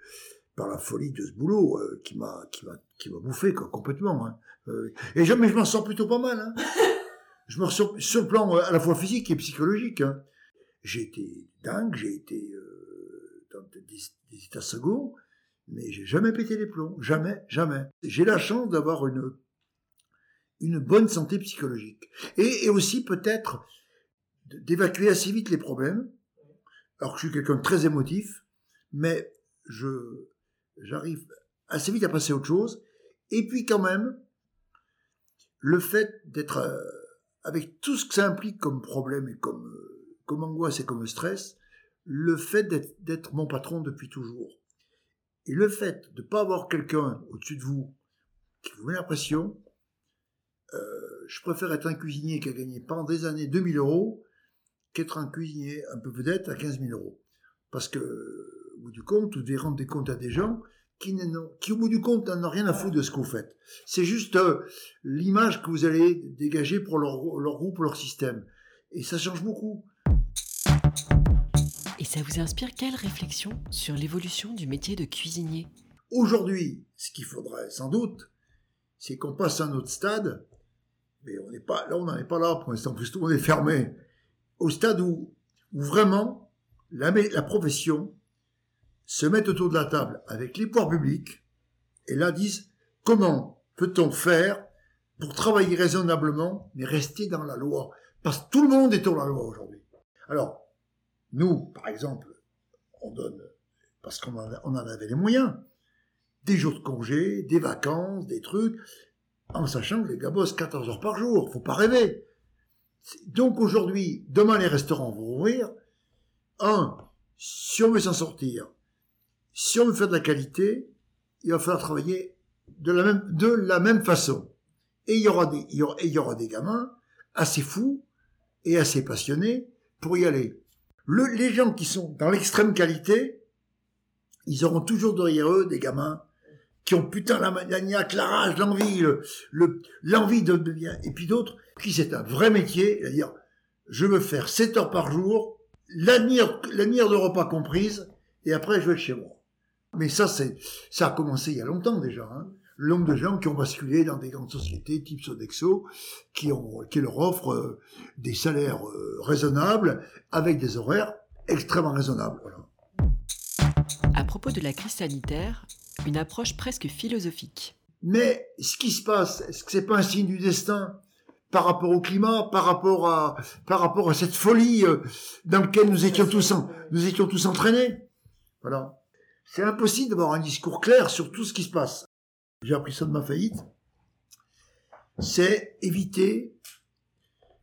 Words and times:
par 0.61 0.69
la 0.69 0.77
folie 0.77 1.11
de 1.11 1.25
ce 1.25 1.33
boulot 1.33 1.79
euh, 1.79 2.03
qui 2.05 2.19
m'a 2.19 2.47
qui 2.53 2.67
m'a 2.67 2.77
qui 2.99 3.09
m'a 3.09 3.19
bouffé 3.19 3.55
complètement. 3.55 4.27
Hein. 4.27 4.39
Euh, 4.69 4.93
et 5.15 5.25
je, 5.25 5.33
mais 5.33 5.49
je 5.49 5.55
m'en 5.55 5.65
sors 5.65 5.85
plutôt 5.85 6.07
pas 6.07 6.19
mal. 6.19 6.39
Hein. 6.39 6.55
Je 7.47 7.59
me 7.59 7.65
ressors 7.65 7.97
sur 7.99 8.21
le 8.21 8.29
plan 8.29 8.55
euh, 8.55 8.61
à 8.61 8.71
la 8.71 8.79
fois 8.79 8.95
physique 8.95 9.31
et 9.31 9.37
psychologique. 9.37 10.03
Hein. 10.03 10.23
J'ai 10.83 11.01
été 11.01 11.49
dingue, 11.63 11.95
j'ai 11.95 12.15
été 12.15 12.53
dans 13.55 13.63
des, 13.73 13.81
des 13.81 14.45
états 14.45 14.61
seconds, 14.61 15.15
mais 15.67 15.91
j'ai 15.93 16.05
jamais 16.05 16.33
pété 16.33 16.59
les 16.59 16.67
plombs, 16.67 16.95
jamais, 17.01 17.43
jamais. 17.49 17.85
J'ai 18.03 18.27
la 18.27 18.37
chance 18.37 18.69
d'avoir 18.69 19.07
une 19.07 19.33
une 20.61 20.79
bonne 20.79 21.09
santé 21.09 21.39
psychologique 21.39 22.11
et, 22.37 22.67
et 22.67 22.69
aussi 22.69 23.03
peut-être 23.03 23.65
d'évacuer 24.45 25.09
assez 25.09 25.33
vite 25.33 25.49
les 25.49 25.57
problèmes. 25.57 26.11
Alors 27.01 27.15
que 27.15 27.21
je 27.21 27.27
suis 27.29 27.33
quelqu'un 27.33 27.57
de 27.57 27.63
très 27.63 27.87
émotif, 27.87 28.45
mais 28.93 29.33
je 29.65 30.29
j'arrive 30.83 31.27
assez 31.69 31.93
vite 31.93 32.05
à 32.05 32.09
passer 32.09 32.33
à 32.33 32.37
autre 32.37 32.47
chose. 32.47 32.83
Et 33.31 33.47
puis 33.47 33.65
quand 33.65 33.79
même, 33.79 34.19
le 35.61 35.79
fait 35.79 36.21
d'être 36.25 36.59
euh, 36.59 36.79
avec 37.45 37.81
tout 37.81 37.97
ce 37.97 38.07
que 38.07 38.15
ça 38.15 38.27
implique 38.27 38.59
comme 38.59 38.83
problème 38.83 39.29
et 39.29 39.39
comme, 39.39 39.65
euh, 39.67 40.35
angoisse 40.35 40.81
et 40.81 40.85
comme 40.85 41.07
stress, 41.07 41.57
le 42.05 42.37
fait 42.37 42.65
d'être 43.01 43.35
mon 43.35 43.47
patron 43.47 43.81
depuis 43.81 44.09
toujours. 44.09 44.61
Et 45.47 45.55
le 45.55 45.69
fait 45.69 46.13
de 46.15 46.23
ne 46.23 46.27
pas 46.27 46.41
avoir 46.41 46.69
quelqu'un 46.69 47.25
au-dessus 47.31 47.57
de 47.57 47.63
vous 47.63 47.95
qui 48.63 48.73
vous 48.79 48.87
met 48.87 48.95
la 48.95 49.03
pression, 49.03 49.61
euh, 50.75 51.25
je 51.27 51.41
préfère 51.43 51.73
être 51.73 51.87
un 51.87 51.95
cuisinier 51.95 52.41
qui 52.41 52.49
a 52.49 52.53
gagné 52.53 52.81
pendant 52.81 53.05
des 53.05 53.25
années 53.25 53.49
2000 53.49 53.79
euros 53.79 54.25
qu'être 54.93 55.19
un 55.19 55.27
cuisinier 55.27 55.85
un 55.87 55.99
peu 55.99 56.11
vedette 56.11 56.49
à 56.49 56.55
15 56.55 56.81
000 56.81 56.91
euros. 56.93 57.21
Parce 57.71 57.89
que 57.89 58.60
au 58.81 58.85
bout 58.85 58.91
du 58.93 59.03
compte, 59.03 59.37
vous 59.37 59.43
devez 59.43 59.59
rendre 59.59 59.77
des 59.77 59.87
comptes 59.87 60.09
à 60.09 60.15
des 60.15 60.31
gens 60.31 60.63
qui, 60.99 61.15
qui 61.61 61.73
au 61.73 61.77
bout 61.77 61.89
du 61.89 62.01
compte, 62.01 62.29
n'ont 62.29 62.49
rien 62.49 62.67
à 62.67 62.73
foutre 62.73 62.97
de 62.97 63.03
ce 63.03 63.11
que 63.11 63.17
vous 63.17 63.25
faites. 63.25 63.55
C'est 63.85 64.05
juste 64.05 64.37
euh, 64.37 64.61
l'image 65.05 65.63
que 65.63 65.71
vous 65.71 65.85
allez 65.85 66.15
dégager 66.39 66.81
pour 66.81 66.99
leur, 66.99 67.23
leur 67.39 67.59
groupe, 67.59 67.79
leur 67.79 67.97
système. 67.97 68.45
Et 68.93 69.03
ça 69.03 69.19
change 69.19 69.43
beaucoup. 69.43 69.85
Et 71.99 72.05
ça 72.05 72.21
vous 72.23 72.41
inspire 72.41 72.71
quelle 72.75 72.95
réflexion 72.95 73.51
sur 73.71 73.95
l'évolution 73.95 74.55
du 74.55 74.67
métier 74.67 74.97
de 74.97 75.05
cuisinier? 75.05 75.67
Aujourd'hui, 76.11 76.83
ce 76.97 77.11
qu'il 77.13 77.27
faudrait 77.27 77.69
sans 77.71 77.91
doute, 77.91 78.31
c'est 78.99 79.19
qu'on 79.19 79.35
passe 79.35 79.61
à 79.61 79.67
un 79.67 79.73
autre 79.73 79.91
stade, 79.91 80.47
mais 81.25 81.39
on 81.47 81.51
n'est 81.51 81.61
pas 81.61 81.87
là, 81.89 81.97
on 81.99 82.07
n'en 82.07 82.17
est 82.17 82.25
pas 82.25 82.39
là 82.39 82.57
pour 82.57 82.73
l'instant, 82.73 82.95
plus 82.95 83.13
tout 83.13 83.19
le 83.19 83.27
monde 83.27 83.39
est 83.39 83.43
fermé, 83.43 83.93
au 84.59 84.71
stade 84.71 85.01
où, 85.01 85.35
où 85.75 85.83
vraiment 85.83 86.51
la, 86.91 87.11
la 87.11 87.43
profession 87.43 88.15
se 89.11 89.27
mettent 89.27 89.49
autour 89.49 89.71
de 89.71 89.75
la 89.75 89.87
table 89.87 90.23
avec 90.29 90.57
les 90.57 90.69
pouvoirs 90.69 90.89
publics 90.89 91.43
et 92.07 92.15
là 92.15 92.31
disent 92.31 92.71
comment 93.03 93.61
peut-on 93.75 94.13
faire 94.13 94.65
pour 95.19 95.35
travailler 95.35 95.75
raisonnablement 95.75 96.71
mais 96.77 96.85
rester 96.85 97.27
dans 97.27 97.43
la 97.43 97.57
loi? 97.57 97.91
Parce 98.23 98.39
que 98.39 98.51
tout 98.51 98.63
le 98.63 98.69
monde 98.69 98.95
est 98.95 99.01
dans 99.01 99.17
la 99.17 99.27
loi 99.27 99.43
aujourd'hui. 99.43 99.83
Alors, 100.29 100.65
nous, 101.33 101.73
par 101.73 101.89
exemple, 101.89 102.29
on 103.03 103.11
donne, 103.11 103.43
parce 104.01 104.21
qu'on 104.21 104.37
en, 104.37 104.75
avait 104.77 105.09
les 105.09 105.17
moyens, 105.17 105.57
des 106.45 106.57
jours 106.57 106.75
de 106.75 106.85
congé, 106.85 107.43
des 107.43 107.59
vacances, 107.59 108.29
des 108.29 108.41
trucs, 108.41 108.79
en 109.49 109.67
sachant 109.67 110.05
que 110.05 110.09
les 110.09 110.19
gars 110.19 110.31
bossent 110.31 110.53
14 110.53 110.89
heures 110.89 111.01
par 111.01 111.19
jour, 111.19 111.53
faut 111.53 111.59
pas 111.59 111.75
rêver. 111.75 112.29
Donc 113.27 113.59
aujourd'hui, 113.59 114.25
demain 114.29 114.57
les 114.57 114.69
restaurants 114.69 115.11
vont 115.11 115.39
ouvrir. 115.39 115.69
Un, 116.61 116.97
si 117.39 117.83
on 117.83 117.91
veut 117.91 117.99
s'en 117.99 118.13
sortir, 118.13 118.71
si 119.53 119.81
on 119.81 119.87
veut 119.87 119.95
faire 119.95 120.09
de 120.09 120.13
la 120.13 120.21
qualité, 120.21 120.91
il 121.43 121.53
va 121.53 121.59
falloir 121.59 121.83
travailler 121.83 122.37
de 122.79 122.93
la 122.93 123.05
même, 123.05 123.23
de 123.31 123.49
la 123.49 123.81
même 123.81 124.05
façon. 124.05 124.51
Et 125.07 125.17
il 125.17 125.23
y 125.23 125.29
aura 125.29 125.47
des, 125.47 125.67
il 125.71 125.79
y 125.79 126.19
aura, 126.19 126.35
des 126.35 126.49
gamins 126.49 126.93
assez 127.35 127.63
fous 127.63 128.05
et 128.65 128.79
assez 128.79 129.05
passionnés 129.05 129.69
pour 130.01 130.17
y 130.17 130.27
aller. 130.27 130.63
Le, 131.07 131.27
les 131.35 131.53
gens 131.53 131.73
qui 131.73 131.85
sont 131.85 132.15
dans 132.19 132.31
l'extrême 132.31 132.75
qualité, 132.75 133.43
ils 134.47 134.65
auront 134.65 134.81
toujours 134.81 135.15
derrière 135.15 135.51
eux 135.51 135.67
des 135.67 135.79
gamins 135.79 136.23
qui 136.85 136.95
ont 136.95 137.09
putain 137.09 137.39
la 137.39 137.51
maniaque, 137.51 138.15
la 138.15 138.27
rage, 138.27 138.59
l'envie, 138.59 139.01
le, 139.01 139.83
l'envie 140.03 140.43
de, 140.43 140.57
bien, 140.57 140.99
et 141.05 141.13
puis 141.13 141.27
d'autres 141.27 141.57
qui 141.81 141.93
c'est 141.93 142.15
un 142.15 142.23
vrai 142.23 142.51
métier, 142.51 142.99
c'est-à-dire 143.01 143.33
je 143.89 144.07
veux 144.07 144.21
faire 144.21 144.49
7 144.49 144.77
heures 144.77 144.91
par 144.91 145.11
jour, 145.11 145.59
l'avenir 145.89 146.61
de 146.63 147.15
repas 147.15 147.47
comprise, 147.47 148.09
et 148.45 148.53
après 148.53 148.81
je 148.81 148.91
vais 148.91 148.97
chez 148.97 149.15
moi. 149.15 149.40
Mais 149.95 150.09
ça, 150.09 150.29
c'est, 150.29 150.57
ça 150.91 151.09
a 151.09 151.11
commencé 151.11 151.53
il 151.53 151.59
y 151.59 151.63
a 151.63 151.67
longtemps 151.67 151.99
déjà. 151.99 152.25
Hein. 152.25 152.49
Le 152.77 152.91
nombre 152.91 153.07
de 153.07 153.17
gens 153.17 153.39
qui 153.39 153.49
ont 153.49 153.55
basculé 153.55 154.05
dans 154.05 154.17
des 154.17 154.31
grandes 154.31 154.51
sociétés 154.51 155.03
type 155.03 155.23
Sodexo, 155.23 155.87
qui, 156.33 156.53
ont, 156.53 156.81
qui 156.91 157.01
leur 157.01 157.19
offrent 157.19 157.53
euh, 157.53 157.81
des 158.17 158.35
salaires 158.35 158.87
euh, 158.87 159.19
raisonnables 159.21 160.07
avec 160.33 160.59
des 160.59 160.77
horaires 160.77 161.13
extrêmement 161.49 161.93
raisonnables. 161.93 162.41
À 164.15 164.25
propos 164.25 164.51
de 164.51 164.61
la 164.61 164.73
crise 164.73 164.93
sanitaire, 164.93 165.67
une 166.07 166.17
approche 166.17 166.57
presque 166.57 166.87
philosophique. 166.87 167.77
Mais 168.03 168.47
ce 168.59 168.79
qui 168.79 168.91
se 168.91 169.03
passe, 169.03 169.43
est-ce 169.43 169.63
que 169.65 169.73
c'est 169.73 169.85
pas 169.85 169.99
un 169.99 170.03
signe 170.03 170.27
du 170.27 170.39
destin 170.39 170.99
par 171.51 171.65
rapport 171.65 171.91
au 171.91 172.01
climat, 172.01 172.49
par 172.51 172.65
rapport 172.65 173.09
à, 173.09 173.37
par 173.67 173.81
rapport 173.81 174.09
à 174.09 174.15
cette 174.15 174.35
folie 174.35 174.87
euh, 174.87 175.03
dans 175.45 175.61
laquelle 175.61 175.91
nous 175.91 176.07
étions 176.07 176.27
tous, 176.27 176.55
nous 176.93 177.07
étions 177.07 177.27
tous 177.27 177.45
entraînés? 177.45 178.09
Voilà. 178.63 179.00
C'est 179.53 179.65
impossible 179.65 180.11
d'avoir 180.11 180.33
un 180.33 180.39
discours 180.39 180.81
clair 180.81 181.11
sur 181.11 181.33
tout 181.33 181.45
ce 181.45 181.53
qui 181.53 181.65
se 181.65 181.71
passe. 181.71 182.05
J'ai 182.63 182.75
appris 182.75 182.93
ça 182.93 183.05
de 183.05 183.11
ma 183.11 183.21
faillite. 183.21 183.57
C'est 185.19 185.77
éviter 185.83 186.55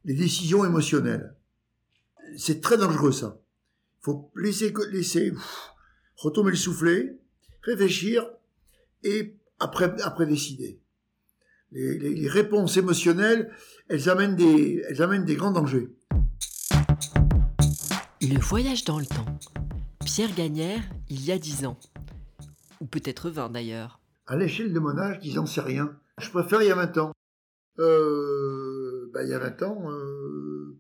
les 0.04 0.14
décisions 0.14 0.66
émotionnelles. 0.66 1.34
C'est 2.38 2.60
très 2.60 2.78
dangereux 2.78 3.14
ça. 3.14 3.40
Il 4.02 4.04
faut 4.04 4.30
laisser, 4.36 4.74
laisser 4.92 5.32
retomber 6.18 6.52
le 6.52 6.58
soufflet, 6.58 7.18
réfléchir 7.62 8.30
et 9.04 9.38
après, 9.60 10.02
après 10.02 10.26
décider. 10.26 10.82
Les, 11.72 11.98
les, 11.98 12.28
réponses 12.28 12.76
émotionnelles, 12.76 13.50
elles 13.88 14.10
amènent, 14.10 14.36
des, 14.36 14.84
elles 14.90 15.02
amènent 15.02 15.26
des 15.26 15.36
grands 15.36 15.52
dangers. 15.52 15.90
Le 18.22 18.40
voyage 18.40 18.84
dans 18.84 19.00
le 19.00 19.06
temps. 19.06 19.26
Pierre 20.06 20.34
Gagnère, 20.36 20.82
il 21.10 21.26
y 21.26 21.32
a 21.32 21.38
dix 21.38 21.66
ans. 21.66 21.80
Ou 22.82 22.86
peut-être 22.86 23.30
20 23.30 23.50
d'ailleurs. 23.50 24.00
À 24.28 24.36
l'échelle 24.36 24.74
de 24.74 24.80
mon 24.80 24.98
âge, 24.98 25.20
10 25.20 25.40
ans, 25.40 25.46
c'est 25.46 25.62
rien. 25.62 25.98
Je 26.20 26.30
préfère 26.30 26.62
il 26.62 26.68
y 26.68 26.72
a 26.72 26.76
20 26.76 26.98
ans. 26.98 27.12
Euh, 27.80 29.10
bah, 29.14 29.24
il 29.24 29.30
y 29.30 29.34
a 29.34 29.40
20 29.40 29.64
ans, 29.64 29.92
euh, 29.92 30.78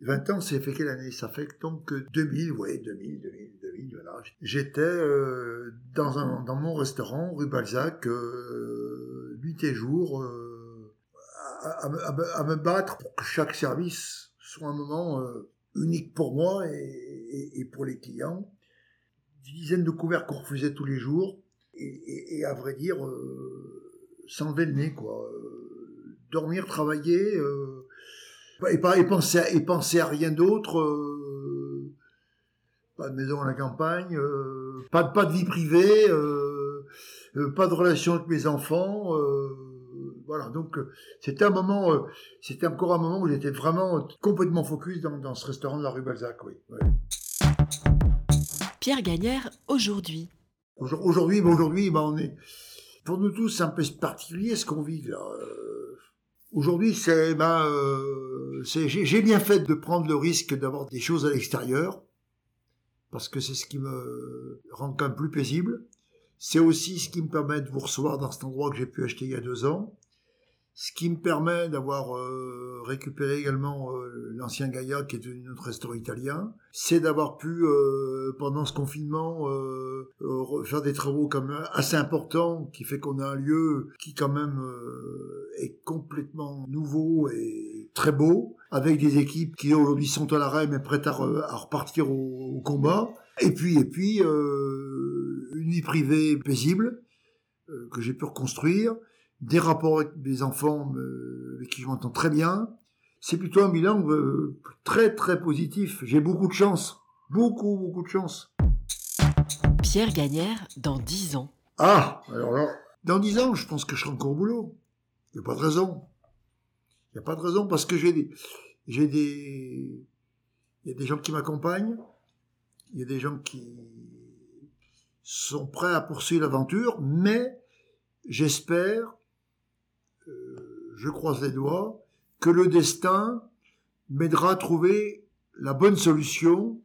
20 0.00 0.30
ans, 0.30 0.40
c'est 0.40 0.60
fait 0.60 0.72
quelle 0.72 0.88
année? 0.88 1.10
Ça 1.10 1.28
fait 1.28 1.48
donc 1.60 1.92
2000, 2.12 2.52
oui, 2.52 2.80
2000, 2.80 3.20
2000, 3.20 3.58
2000, 3.60 3.94
voilà. 3.94 4.22
J'étais 4.40 4.80
euh, 4.80 5.72
dans, 5.94 6.42
dans 6.42 6.56
mon 6.56 6.74
restaurant, 6.74 7.34
rue 7.34 7.48
Balzac, 7.48 8.06
euh, 8.06 9.38
nuit 9.42 9.56
et 9.62 9.74
jour, 9.74 10.22
euh, 10.22 10.94
à, 11.62 11.86
à, 11.86 12.44
me 12.44 12.56
battre 12.56 12.96
pour 12.98 13.14
que 13.14 13.24
chaque 13.24 13.54
service 13.54 14.30
soit 14.38 14.68
un 14.68 14.76
moment 14.76 15.20
euh, 15.20 15.50
unique 15.74 16.14
pour 16.14 16.34
moi 16.34 16.66
et, 16.66 16.74
et, 16.74 17.60
et, 17.60 17.64
pour 17.64 17.84
les 17.84 17.98
clients. 17.98 18.50
Dizaines 19.44 19.84
de 19.84 19.90
couverts 19.90 20.26
qu'on 20.26 20.38
refusait 20.38 20.74
tous 20.74 20.84
les 20.84 20.98
jours, 20.98 21.38
et, 21.74 22.44
à 22.44 22.54
vrai 22.54 22.74
dire, 22.74 23.04
euh, 23.04 23.92
s'enlever 24.26 24.66
le 24.66 24.72
nez, 24.72 24.94
quoi. 24.94 25.30
dormir, 26.32 26.66
travailler 26.66 27.38
et, 28.70 28.78
pas, 28.78 28.98
et, 28.98 29.04
penser, 29.04 29.38
à, 29.38 29.50
et 29.50 29.60
penser 29.60 30.00
à 30.00 30.06
rien 30.06 30.30
d'autre. 30.30 30.78
Euh, 30.80 31.94
pas 32.96 33.08
de 33.08 33.14
maison 33.14 33.40
à 33.40 33.46
la 33.46 33.54
campagne, 33.54 34.16
euh, 34.16 34.84
pas, 34.90 35.04
pas 35.04 35.24
de 35.24 35.32
vie 35.32 35.44
privée, 35.44 36.10
euh, 36.10 36.84
euh 37.36 37.54
pas 37.54 37.68
de 37.68 37.74
relation 37.74 38.14
avec 38.14 38.26
mes 38.26 38.46
enfants. 38.46 39.16
Euh, 39.16 39.56
voilà, 40.26 40.48
donc 40.48 40.76
c'était 41.20 41.44
un 41.44 41.50
moment, 41.50 42.06
c'était 42.42 42.66
encore 42.66 42.92
un 42.92 42.98
moment 42.98 43.20
où 43.20 43.28
j'étais 43.28 43.50
vraiment 43.50 44.06
complètement 44.20 44.64
focus 44.64 45.00
dans, 45.00 45.16
dans, 45.16 45.34
ce 45.34 45.46
restaurant 45.46 45.78
de 45.78 45.84
la 45.84 45.90
rue 45.90 46.02
Balzac, 46.02 46.44
oui. 46.44 46.54
Pierre 48.80 49.02
Gagnère, 49.02 49.50
aujourd'hui. 49.66 50.28
Aujourd'hui, 50.76 51.40
ben 51.40 51.50
aujourd'hui, 51.50 51.90
ben 51.90 52.00
on 52.00 52.16
est, 52.16 52.36
pour 53.04 53.18
nous 53.18 53.30
tous, 53.30 53.48
c'est 53.48 53.64
un 53.64 53.68
peu 53.68 53.82
particulier 54.00 54.54
ce 54.54 54.64
qu'on 54.64 54.82
vit 54.82 55.02
là. 55.02 55.18
Aujourd'hui, 56.52 56.94
c'est 56.94 57.34
ben, 57.34 57.64
euh, 57.66 58.62
j'ai 58.62 59.22
bien 59.22 59.40
fait 59.40 59.60
de 59.60 59.74
prendre 59.74 60.06
le 60.06 60.14
risque 60.14 60.54
d'avoir 60.54 60.86
des 60.86 61.00
choses 61.00 61.26
à 61.26 61.30
l'extérieur 61.30 62.02
parce 63.10 63.28
que 63.28 63.40
c'est 63.40 63.54
ce 63.54 63.66
qui 63.66 63.78
me 63.78 64.62
rend 64.70 64.92
quand 64.92 65.08
même 65.08 65.16
plus 65.16 65.30
paisible. 65.30 65.84
C'est 66.38 66.60
aussi 66.60 67.00
ce 67.00 67.08
qui 67.08 67.20
me 67.20 67.28
permet 67.28 67.60
de 67.60 67.68
vous 67.68 67.80
recevoir 67.80 68.18
dans 68.18 68.30
cet 68.30 68.44
endroit 68.44 68.70
que 68.70 68.76
j'ai 68.76 68.86
pu 68.86 69.04
acheter 69.04 69.24
il 69.24 69.32
y 69.32 69.34
a 69.34 69.40
deux 69.40 69.64
ans 69.64 69.92
ce 70.80 70.92
qui 70.92 71.10
me 71.10 71.16
permet 71.16 71.68
d'avoir 71.68 72.16
euh, 72.16 72.82
récupéré 72.84 73.38
également 73.38 73.96
euh, 73.96 74.30
l'ancien 74.36 74.68
Gaïa 74.68 75.02
qui 75.02 75.16
est 75.16 75.18
devenu 75.18 75.42
notre 75.42 75.64
restaurant 75.64 75.94
italien, 75.94 76.54
c'est 76.70 77.00
d'avoir 77.00 77.36
pu 77.36 77.48
euh, 77.48 78.36
pendant 78.38 78.64
ce 78.64 78.72
confinement 78.72 79.48
faire 80.64 80.80
des 80.80 80.92
travaux 80.92 81.26
comme 81.26 81.50
assez 81.72 81.96
importants 81.96 82.70
qui 82.72 82.84
fait 82.84 83.00
qu'on 83.00 83.18
a 83.18 83.26
un 83.26 83.34
lieu 83.34 83.88
qui 83.98 84.14
quand 84.14 84.28
même 84.28 84.62
est 85.60 85.82
complètement 85.82 86.68
nouveau 86.68 87.28
et 87.28 87.90
très 87.94 88.12
beau 88.12 88.56
avec 88.70 89.00
des 89.00 89.18
équipes 89.18 89.56
qui 89.56 89.74
aujourd'hui 89.74 90.06
sont 90.06 90.32
à 90.32 90.38
l'arrêt 90.38 90.68
mais 90.68 90.78
prêtes 90.78 91.08
à, 91.08 91.12
repartir 91.12 92.08
au, 92.08 92.54
au, 92.56 92.60
combat. 92.60 93.08
Et 93.40 93.52
puis 93.52 93.80
et 93.80 93.84
puis 93.84 94.20
une 94.20 95.70
vie 95.70 95.82
privée 95.82 96.36
paisible 96.36 97.02
que 97.90 98.00
j'ai 98.00 98.14
pu 98.14 98.26
reconstruire 98.26 98.94
des 99.40 99.58
rapports 99.58 100.00
avec 100.00 100.16
mes 100.16 100.42
enfants 100.42 100.92
euh, 100.96 101.56
avec 101.56 101.70
qui 101.70 101.82
je 101.82 101.86
m'entends 101.86 102.10
très 102.10 102.30
bien. 102.30 102.68
C'est 103.20 103.36
plutôt 103.36 103.62
un 103.62 103.68
bilan 103.68 104.08
euh, 104.08 104.60
très 104.84 105.14
très 105.14 105.40
positif. 105.40 106.02
J'ai 106.04 106.20
beaucoup 106.20 106.48
de 106.48 106.52
chance. 106.52 107.00
Beaucoup, 107.30 107.76
beaucoup 107.76 108.02
de 108.02 108.08
chance. 108.08 108.54
Pierre 109.82 110.12
Gagnère, 110.12 110.66
dans 110.76 110.98
dix 110.98 111.36
ans. 111.36 111.52
Ah, 111.78 112.22
alors 112.28 112.52
là, 112.52 112.68
dans 113.04 113.18
dix 113.18 113.38
ans, 113.38 113.54
je 113.54 113.66
pense 113.66 113.84
que 113.84 113.96
je 113.96 114.02
serai 114.02 114.12
encore 114.12 114.32
au 114.32 114.34
boulot. 114.34 114.76
Il 115.32 115.38
n'y 115.38 115.44
a 115.44 115.46
pas 115.46 115.54
de 115.54 115.60
raison. 115.60 116.02
Il 117.12 117.18
n'y 117.18 117.20
a 117.20 117.22
pas 117.22 117.36
de 117.36 117.40
raison 117.40 117.66
parce 117.66 117.84
que 117.84 117.96
j'ai 117.96 118.12
des, 118.12 118.30
j'ai 118.86 119.06
des, 119.06 120.04
il 120.84 120.92
y 120.92 120.94
a 120.94 120.98
des 120.98 121.06
gens 121.06 121.18
qui 121.18 121.32
m'accompagnent. 121.32 121.96
Il 122.92 123.00
y 123.00 123.02
a 123.02 123.06
des 123.06 123.20
gens 123.20 123.38
qui 123.38 123.76
sont 125.22 125.66
prêts 125.66 125.94
à 125.94 126.00
poursuivre 126.00 126.42
l'aventure, 126.42 127.00
mais 127.00 127.60
j'espère 128.26 129.14
je 130.98 131.08
croise 131.08 131.40
les 131.42 131.52
doigts, 131.52 132.04
que 132.40 132.50
le 132.50 132.66
destin 132.66 133.42
m'aidera 134.10 134.52
à 134.52 134.56
trouver 134.56 135.24
la 135.58 135.72
bonne 135.72 135.96
solution 135.96 136.80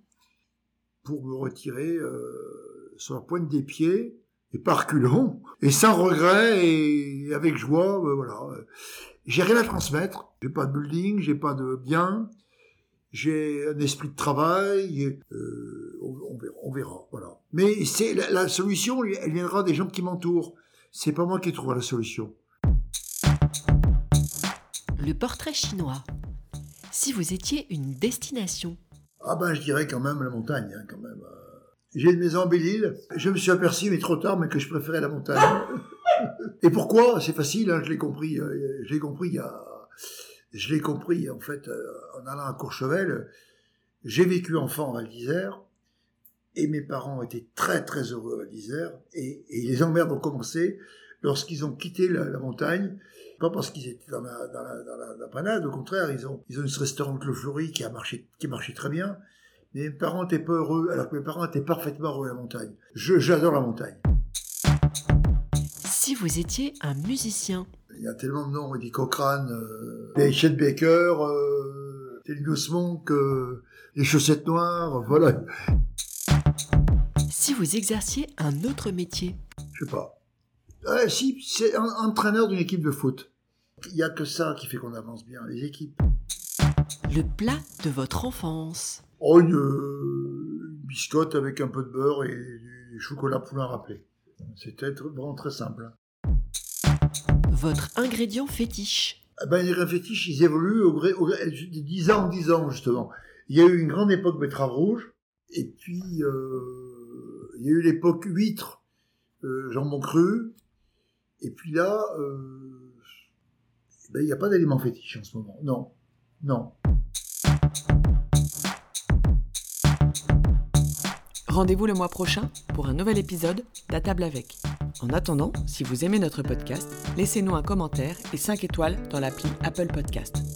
pour 1.04 1.26
me 1.26 1.34
retirer 1.34 1.96
euh, 1.96 2.94
sur 2.98 3.16
la 3.16 3.22
pointe 3.22 3.48
des 3.50 3.64
pieds 3.64 4.16
et 4.54 4.60
par 4.60 4.86
culon 4.88 5.42
et 5.62 5.72
sans 5.72 5.96
regret 5.96 6.66
et 6.66 7.34
avec 7.34 7.58
joie 7.58 7.98
euh, 8.06 8.14
voilà. 8.14 8.40
J'ai 9.26 9.42
rien 9.42 9.58
à 9.58 9.64
transmettre. 9.64 10.34
J'ai 10.42 10.50
pas 10.50 10.66
de 10.66 10.80
building 10.80 11.20
j'ai 11.20 11.36
pas 11.36 11.54
de 11.54 11.76
bien. 11.76 12.30
J'ai 13.12 13.68
un 13.68 13.80
esprit 13.80 14.10
de 14.10 14.16
travail 14.16 15.20
euh, 15.32 16.00
on, 16.64 16.72
verra, 16.72 17.08
voilà. 17.12 17.40
Mais 17.52 17.86
c'est 17.86 18.14
la, 18.14 18.48
solution 18.48 19.04
elle 19.04 19.34
viendra 19.34 19.64
des 19.64 19.74
gens 19.74 19.88
qui 19.88 20.02
m'entourent. 20.02 20.56
C'est 20.92 21.14
pas 21.14 21.26
moi 21.26 21.40
qui 21.40 21.52
trouverai 21.52 21.78
la 21.78 21.82
solution 21.82 22.34
le 25.06 25.14
portrait 25.14 25.54
chinois. 25.54 26.04
Si 26.92 27.12
vous 27.12 27.34
étiez 27.34 27.68
une 27.74 27.94
destination 27.94 28.78
Ah 29.22 29.36
ben 29.36 29.54
je 29.54 29.62
dirais 29.62 29.86
quand 29.88 30.00
même 30.00 30.24
la 30.24 30.30
montagne, 30.30 30.74
hein, 30.76 30.86
quand 30.88 30.98
même. 30.98 31.22
J'ai 31.94 32.12
une 32.12 32.20
maison 32.20 32.42
en 32.42 32.46
Belle-Île. 32.48 32.96
Je 33.16 33.30
me 33.30 33.38
suis 33.38 33.52
aperçu, 33.52 33.92
mais 33.92 34.00
trop 34.00 34.16
tard, 34.16 34.40
mais 34.40 34.48
que 34.48 34.60
je 34.60 34.70
préférais 34.70 35.02
la 35.02 35.10
montagne. 35.10 35.62
Et 36.64 36.70
pourquoi? 36.70 37.20
C'est 37.22 37.34
facile, 37.34 37.70
hein, 37.70 37.82
je 37.84 37.90
l'ai 37.90 37.98
compris. 37.98 38.40
Euh, 38.40 38.82
je 38.84 38.94
l'ai 38.94 39.00
compris. 39.00 39.38
Je 40.54 40.74
l'ai 40.74 40.80
compris, 40.80 41.30
en 41.30 41.40
fait, 41.40 41.68
euh, 41.68 41.84
en 42.20 42.26
allant 42.26 42.46
à 42.46 42.54
Courchevel. 42.54 43.28
J'ai 44.06 44.26
vécu 44.26 44.56
enfant 44.56 44.92
à 44.92 45.02
Val 45.02 45.10
d'Isère. 45.10 45.62
Et 46.56 46.68
mes 46.68 46.82
parents 46.82 47.22
étaient 47.24 47.46
très 47.56 47.84
très 47.84 48.12
heureux 48.12 48.36
à 48.36 48.38
Val 48.38 48.50
d'Isère. 48.50 48.94
Et, 49.14 49.46
les 49.50 49.84
emmerdes 49.84 50.12
ont 50.12 50.20
commencé 50.20 50.80
lorsqu'ils 51.22 51.64
ont 51.66 51.74
quitté 51.74 52.08
la 52.08 52.40
montagne 52.40 52.98
pas 53.44 53.50
parce 53.50 53.72
qu'ils 53.72 53.90
étaient 53.90 54.10
dans 54.10 54.22
la, 54.22 54.48
dans, 54.48 54.64
la, 54.64 54.84
dans, 54.84 55.20
la, 55.20 55.28
panade, 55.28 55.66
au 55.66 55.70
contraire, 55.70 56.10
ils 56.12 56.26
ont, 56.26 56.42
ils 56.48 56.62
ont 56.62 56.68
ce 56.68 56.80
restaurant 56.80 57.20
Le 57.22 57.34
Fleury 57.34 57.72
qui 57.72 57.84
a 57.84 57.90
marché, 57.90 58.30
qui 58.40 58.48
marchait 58.48 58.74
très 58.74 58.88
bien. 58.88 59.18
Mais 59.74 59.82
mes 59.82 59.90
parents 59.90 60.24
étaient 60.24 60.40
pas 60.40 60.54
heureux, 60.54 60.88
alors 60.92 61.10
que 61.10 61.18
mes 61.18 61.24
parents 61.24 61.46
étaient 61.46 61.62
parfaitement 61.62 62.12
heureux 62.12 62.28
à 62.28 62.30
la 62.30 62.36
montagne. 62.36 62.72
Je, 62.94 63.20
j'adore 63.20 63.52
la 63.52 63.60
montagne. 63.60 63.98
Si 65.84 66.16
vous 66.16 66.40
étiez 66.40 66.74
un 66.80 66.94
musicien. 66.94 67.68
Il 67.98 68.04
y 68.04 68.08
a 68.08 68.14
tellement 68.14 68.48
de 68.48 68.54
noms, 68.54 68.76
Eddie 68.76 68.92
Cochrane, 68.92 69.52
euh, 69.52 70.32
Chet 70.32 70.52
Baker, 70.52 71.14
euh, 71.20 72.24
Monk, 72.72 73.12
euh, 73.12 73.64
les 73.98 74.06
chaussettes 74.06 74.48
noires, 74.48 75.02
voilà. 75.02 75.44
Si 77.30 77.54
vous 77.54 77.76
exerciez 77.76 78.28
un 78.38 78.64
autre 78.64 78.92
métier. 78.92 79.36
Je 79.74 79.84
sais 79.84 79.92
pas. 79.92 80.18
Ouais, 80.88 81.10
si, 81.10 81.44
c'est 81.46 81.76
un 81.76 81.90
entraîneur 82.06 82.48
d'une 82.48 82.60
équipe 82.60 82.82
de 82.82 82.92
foot. 82.92 83.33
Il 83.90 83.96
n'y 83.96 84.04
a 84.04 84.10
que 84.10 84.26
ça 84.26 84.56
qui 84.60 84.68
fait 84.68 84.78
qu'on 84.78 84.94
avance 84.94 85.26
bien, 85.26 85.42
les 85.48 85.64
équipes. 85.66 86.02
Le 87.14 87.22
plat 87.24 87.60
de 87.84 87.90
votre 87.90 88.26
enfance. 88.26 89.04
Oh, 89.20 89.40
une, 89.40 89.50
une 89.52 90.78
biscotte 90.88 91.36
avec 91.36 91.62
un 91.62 91.68
peu 91.68 91.84
de 91.84 91.90
beurre 91.90 92.24
et 92.26 92.60
du 92.92 93.00
chocolat 93.00 93.40
poulain 93.40 93.66
râpé. 93.68 94.04
C'était 94.56 94.92
vraiment 94.92 95.36
très 95.36 95.52
simple. 95.52 95.92
Votre 97.52 97.90
ingrédient 97.96 98.48
fétiche. 98.48 99.24
Eh 99.44 99.48
ben, 99.48 99.66
les 99.66 99.74
fétiches, 99.88 100.28
ils 100.28 100.44
évoluent 100.44 100.82
au 100.84 100.94
gré, 100.94 101.14
au 101.14 101.26
gré- 101.26 101.46
de 101.46 101.80
10 101.82 102.12
ans 102.12 102.26
en 102.26 102.30
10 102.30 102.52
ans, 102.52 102.70
justement. 102.70 103.10
Il 103.50 103.58
y 103.58 103.62
a 103.62 103.66
eu 103.66 103.80
une 103.82 103.88
grande 103.90 104.12
époque 104.12 104.40
betterave 104.40 104.72
rouge, 104.72 105.12
et 105.52 105.66
puis 105.66 106.02
euh, 106.24 107.52
il 107.58 107.66
y 107.66 107.68
a 107.70 107.72
eu 107.72 107.82
l'époque 107.82 108.26
huître, 108.26 108.82
euh, 109.44 109.70
jambon 109.72 110.00
cru, 110.00 110.54
et 111.42 111.52
puis 111.52 111.72
là, 111.74 112.04
euh, 112.20 112.83
ben, 114.14 114.22
il 114.22 114.28
n'y 114.28 114.32
a 114.32 114.38
pas 114.38 114.50
d'élément 114.50 114.78
fétiche 114.78 115.18
en 115.18 115.24
ce 115.24 115.38
moment. 115.38 115.58
Non, 115.64 115.92
non. 116.44 116.72
Rendez-vous 121.48 121.86
le 121.86 121.94
mois 121.94 122.10
prochain 122.10 122.50
pour 122.74 122.88
un 122.88 122.94
nouvel 122.94 123.18
épisode 123.18 123.64
d'À 123.90 124.02
table 124.02 124.24
avec. 124.24 124.58
En 125.02 125.10
attendant, 125.10 125.52
si 125.66 125.84
vous 125.84 126.06
aimez 126.06 126.20
notre 126.20 126.44
podcast, 126.44 126.96
laissez-nous 127.18 127.56
un 127.56 127.64
commentaire 127.64 128.16
et 128.34 128.38
5 128.38 128.64
étoiles 128.64 128.98
dans 129.10 129.20
l'appli 129.20 129.50
Apple 129.64 129.88
Podcast. 129.88 130.53